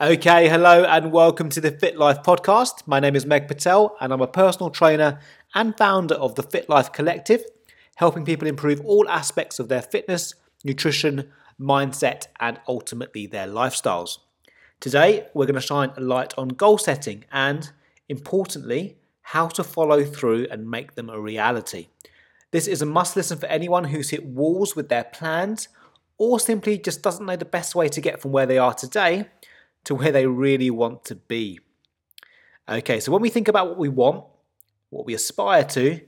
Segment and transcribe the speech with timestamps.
[0.00, 2.86] Okay, hello and welcome to the Fit Life podcast.
[2.86, 5.18] My name is Meg Patel and I'm a personal trainer
[5.56, 7.42] and founder of the Fit Life Collective,
[7.96, 14.18] helping people improve all aspects of their fitness, nutrition, mindset, and ultimately their lifestyles.
[14.78, 17.72] Today, we're going to shine a light on goal setting and,
[18.08, 21.88] importantly, how to follow through and make them a reality.
[22.52, 25.66] This is a must listen for anyone who's hit walls with their plans
[26.18, 29.26] or simply just doesn't know the best way to get from where they are today
[29.84, 31.60] to where they really want to be.
[32.68, 34.24] Okay, so when we think about what we want,
[34.90, 36.00] what we aspire to,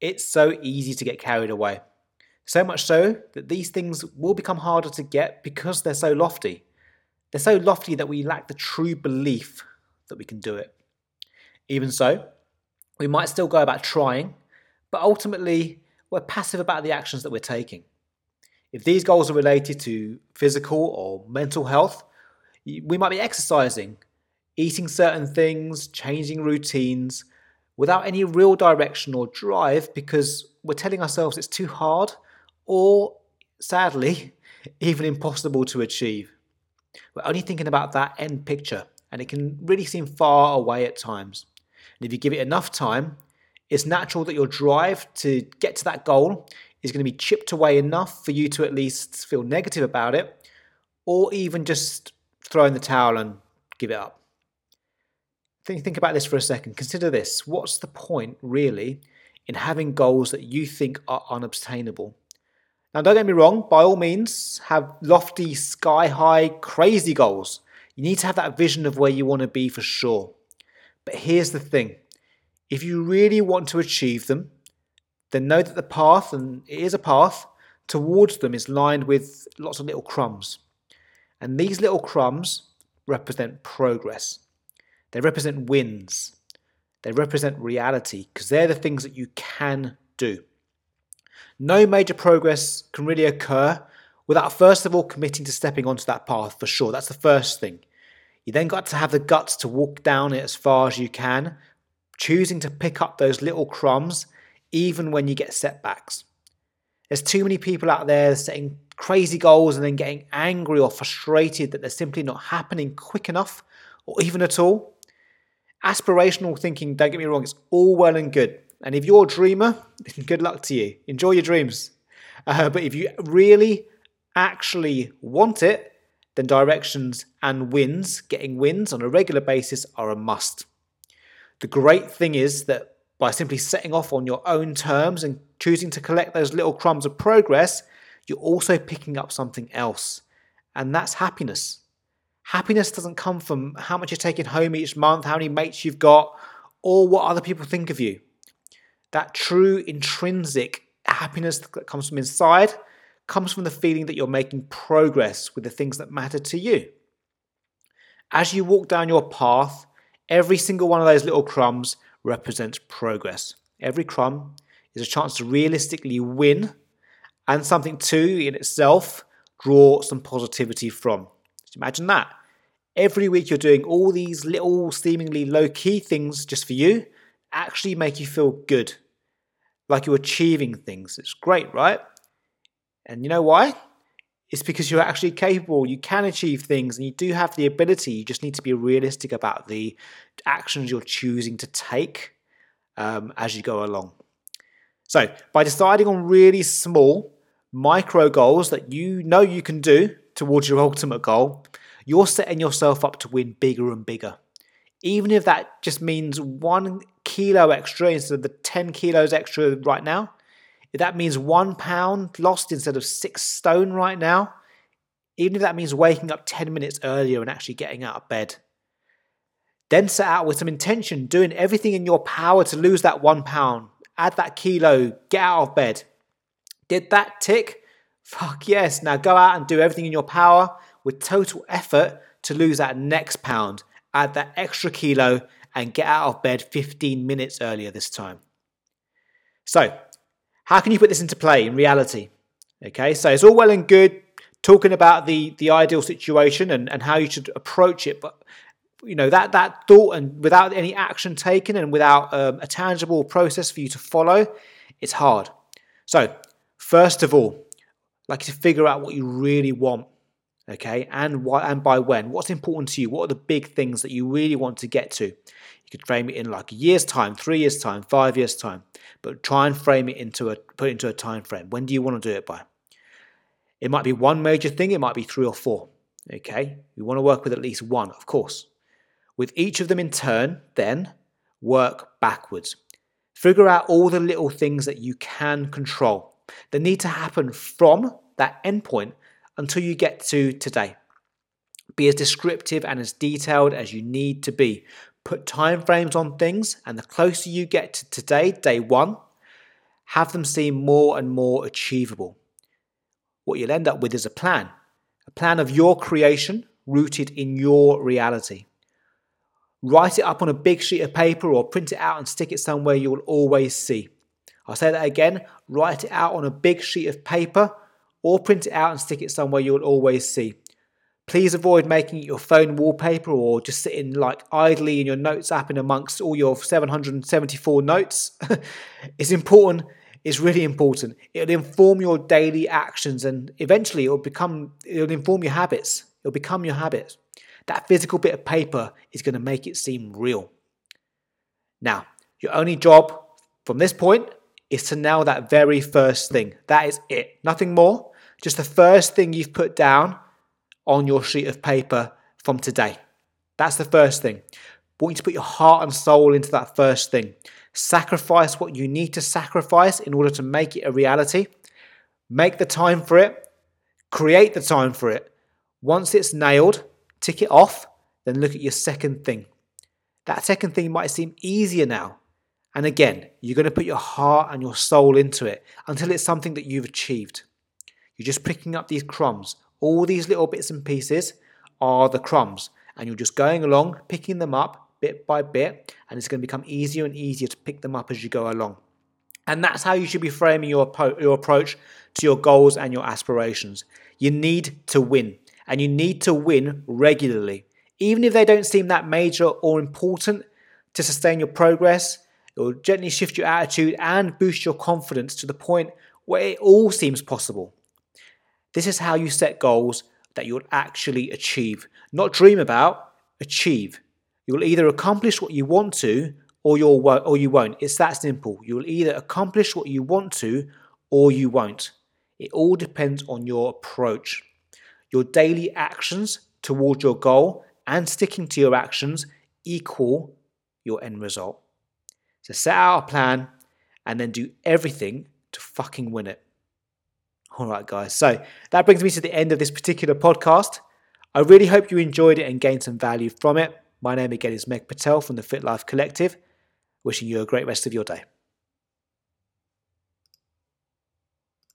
[0.00, 1.80] it's so easy to get carried away.
[2.44, 6.64] So much so that these things will become harder to get because they're so lofty.
[7.32, 9.64] They're so lofty that we lack the true belief
[10.08, 10.72] that we can do it.
[11.68, 12.28] Even so,
[12.98, 14.34] we might still go about trying,
[14.92, 17.82] but ultimately, we're passive about the actions that we're taking.
[18.72, 22.04] If these goals are related to physical or mental health,
[22.66, 23.96] we might be exercising,
[24.56, 27.24] eating certain things, changing routines
[27.76, 32.12] without any real direction or drive because we're telling ourselves it's too hard
[32.64, 33.16] or,
[33.60, 34.32] sadly,
[34.80, 36.32] even impossible to achieve.
[37.14, 40.96] We're only thinking about that end picture and it can really seem far away at
[40.96, 41.46] times.
[42.00, 43.16] And if you give it enough time,
[43.70, 46.48] it's natural that your drive to get to that goal
[46.82, 50.14] is going to be chipped away enough for you to at least feel negative about
[50.14, 50.48] it
[51.04, 52.12] or even just
[52.50, 53.38] throw in the towel and
[53.78, 54.20] give it up.
[55.64, 56.76] Think, think about this for a second.
[56.76, 57.46] Consider this.
[57.46, 59.00] What's the point, really,
[59.46, 62.16] in having goals that you think are unobtainable?
[62.94, 67.60] Now, don't get me wrong, by all means, have lofty, sky high, crazy goals.
[67.94, 70.32] You need to have that vision of where you want to be for sure.
[71.04, 71.96] But here's the thing
[72.70, 74.50] if you really want to achieve them,
[75.30, 77.46] then know that the path, and it is a path,
[77.86, 80.58] towards them is lined with lots of little crumbs.
[81.40, 82.62] And these little crumbs
[83.06, 84.40] represent progress.
[85.10, 86.36] They represent wins.
[87.02, 90.44] They represent reality because they're the things that you can do.
[91.58, 93.82] No major progress can really occur
[94.26, 96.92] without first of all committing to stepping onto that path for sure.
[96.92, 97.80] That's the first thing.
[98.44, 101.08] You then got to have the guts to walk down it as far as you
[101.08, 101.56] can,
[102.18, 104.26] choosing to pick up those little crumbs
[104.72, 106.24] even when you get setbacks.
[107.08, 111.70] There's too many people out there setting crazy goals and then getting angry or frustrated
[111.70, 113.62] that they're simply not happening quick enough
[114.06, 114.96] or even at all.
[115.84, 118.58] Aspirational thinking, don't get me wrong, it's all well and good.
[118.82, 119.76] And if you're a dreamer,
[120.26, 120.96] good luck to you.
[121.06, 121.92] Enjoy your dreams.
[122.46, 123.86] Uh, but if you really
[124.34, 125.92] actually want it,
[126.34, 130.66] then directions and wins, getting wins on a regular basis, are a must.
[131.60, 135.90] The great thing is that by simply setting off on your own terms and choosing
[135.90, 137.82] to collect those little crumbs of progress,
[138.26, 140.22] you're also picking up something else,
[140.74, 141.80] and that's happiness.
[142.42, 145.98] Happiness doesn't come from how much you're taking home each month, how many mates you've
[145.98, 146.36] got,
[146.82, 148.20] or what other people think of you.
[149.12, 152.72] That true intrinsic happiness that comes from inside
[153.26, 156.88] comes from the feeling that you're making progress with the things that matter to you.
[158.30, 159.86] As you walk down your path,
[160.28, 163.54] every single one of those little crumbs represents progress.
[163.80, 164.56] Every crumb
[164.94, 166.74] is a chance to realistically win
[167.48, 169.24] and something to, in itself,
[169.62, 171.28] draw some positivity from.
[171.64, 172.28] Just imagine that.
[172.96, 177.06] Every week you're doing all these little, seemingly low key things just for you,
[177.52, 178.94] actually make you feel good.
[179.88, 181.18] Like you're achieving things.
[181.18, 182.00] It's great, right?
[183.04, 183.74] And you know why?
[184.50, 188.12] It's because you're actually capable, you can achieve things, and you do have the ability.
[188.12, 189.96] You just need to be realistic about the
[190.44, 192.32] actions you're choosing to take
[192.96, 194.12] um, as you go along.
[195.08, 197.36] So, by deciding on really small,
[197.72, 201.66] micro goals that you know you can do towards your ultimate goal,
[202.04, 204.36] you're setting yourself up to win bigger and bigger.
[205.02, 210.02] Even if that just means one kilo extra instead of the 10 kilos extra right
[210.02, 210.30] now,
[210.94, 214.54] that means one pound lost instead of six stone right now,
[215.36, 218.56] even if that means waking up 10 minutes earlier and actually getting out of bed,
[219.90, 223.42] then set out with some intention, doing everything in your power to lose that one
[223.42, 223.88] pound,
[224.18, 226.04] add that kilo, get out of bed.
[226.88, 227.82] Did that tick?
[228.22, 229.02] Fuck yes.
[229.02, 232.96] Now go out and do everything in your power with total effort to lose that
[232.96, 233.82] next pound,
[234.14, 235.42] add that extra kilo,
[235.74, 238.38] and get out of bed 15 minutes earlier this time.
[239.64, 239.96] So,
[240.66, 242.28] how can you put this into play in reality?
[242.84, 244.22] Okay, so it's all well and good
[244.62, 248.40] talking about the the ideal situation and, and how you should approach it, but
[249.02, 253.24] you know that that thought and without any action taken and without um, a tangible
[253.24, 254.46] process for you to follow,
[255.00, 255.48] it's hard.
[256.04, 256.32] So
[256.86, 257.66] First of all,
[258.28, 260.06] like to figure out what you really want.
[260.68, 262.30] Okay, and why and by when?
[262.30, 263.08] What's important to you?
[263.08, 265.26] What are the big things that you really want to get to?
[265.26, 268.82] You could frame it in like a year's time, three years time, five years time,
[269.22, 271.70] but try and frame it into a put it into a time frame.
[271.70, 272.62] When do you want to do it by?
[273.80, 275.88] It might be one major thing, it might be three or four.
[276.32, 278.66] Okay, we want to work with at least one, of course.
[279.36, 281.12] With each of them in turn, then
[281.60, 282.74] work backwards.
[283.34, 286.34] Figure out all the little things that you can control
[286.72, 289.12] that need to happen from that endpoint
[289.56, 290.96] until you get to today.
[291.94, 294.84] Be as descriptive and as detailed as you need to be.
[295.24, 299.16] Put timeframes on things, and the closer you get to today, day one,
[300.10, 302.38] have them seem more and more achievable.
[303.44, 304.68] What you'll end up with is a plan,
[305.26, 308.66] a plan of your creation rooted in your reality.
[309.82, 312.52] Write it up on a big sheet of paper or print it out and stick
[312.52, 314.08] it somewhere you will always see.
[314.66, 317.72] I'll say that again write it out on a big sheet of paper
[318.26, 320.52] or print it out and stick it somewhere you'll always see.
[321.28, 325.52] Please avoid making it your phone wallpaper or just sitting like idly in your notes
[325.52, 328.36] app in amongst all your 774 notes.
[329.18, 329.88] it's important,
[330.24, 331.16] it's really important.
[331.34, 336.02] It'll inform your daily actions and eventually it'll become it'll inform your habits.
[336.24, 337.18] It'll become your habits.
[337.66, 340.50] That physical bit of paper is going to make it seem real.
[341.80, 342.06] Now,
[342.40, 343.22] your only job
[343.64, 344.28] from this point
[344.68, 346.54] is to nail that very first thing.
[346.66, 347.38] That is it.
[347.44, 348.10] Nothing more.
[348.42, 350.18] Just the first thing you've put down
[350.86, 352.12] on your sheet of paper
[352.44, 352.96] from today.
[353.56, 354.36] That's the first thing.
[354.36, 357.34] I want you to put your heart and soul into that first thing.
[357.72, 361.46] Sacrifice what you need to sacrifice in order to make it a reality.
[362.30, 363.46] Make the time for it.
[364.10, 365.32] Create the time for it.
[365.82, 366.84] Once it's nailed,
[367.20, 367.86] tick it off,
[368.24, 369.46] then look at your second thing.
[370.24, 372.18] That second thing might seem easier now.
[372.74, 376.24] And again, you're going to put your heart and your soul into it until it's
[376.24, 377.42] something that you've achieved.
[378.16, 379.56] You're just picking up these crumbs.
[379.80, 381.34] All these little bits and pieces
[381.80, 386.16] are the crumbs, and you're just going along, picking them up bit by bit, and
[386.16, 388.76] it's going to become easier and easier to pick them up as you go along.
[389.46, 390.90] And that's how you should be framing your,
[391.20, 391.76] your approach
[392.14, 393.84] to your goals and your aspirations.
[394.18, 395.36] You need to win,
[395.66, 397.66] and you need to win regularly.
[397.98, 400.44] Even if they don't seem that major or important
[400.94, 402.18] to sustain your progress,
[402.56, 405.90] it will gently shift your attitude and boost your confidence to the point
[406.24, 407.74] where it all seems possible.
[408.76, 411.88] This is how you set goals that you'll actually achieve.
[412.12, 414.00] Not dream about, achieve.
[414.46, 417.78] You'll either accomplish what you want to or, you'll, or you won't.
[417.80, 418.60] It's that simple.
[418.62, 420.68] You'll either accomplish what you want to
[421.08, 421.92] or you won't.
[422.38, 424.42] It all depends on your approach.
[425.10, 429.24] Your daily actions towards your goal and sticking to your actions
[429.64, 430.36] equal
[430.84, 431.62] your end result.
[432.42, 433.48] So set out a plan
[434.04, 436.45] and then do everything to fucking win it.
[437.58, 438.12] All right, guys.
[438.12, 440.80] So that brings me to the end of this particular podcast.
[441.34, 443.74] I really hope you enjoyed it and gained some value from it.
[444.02, 446.36] My name again is Meg Patel from the Fit Life Collective.
[447.02, 448.24] Wishing you a great rest of your day.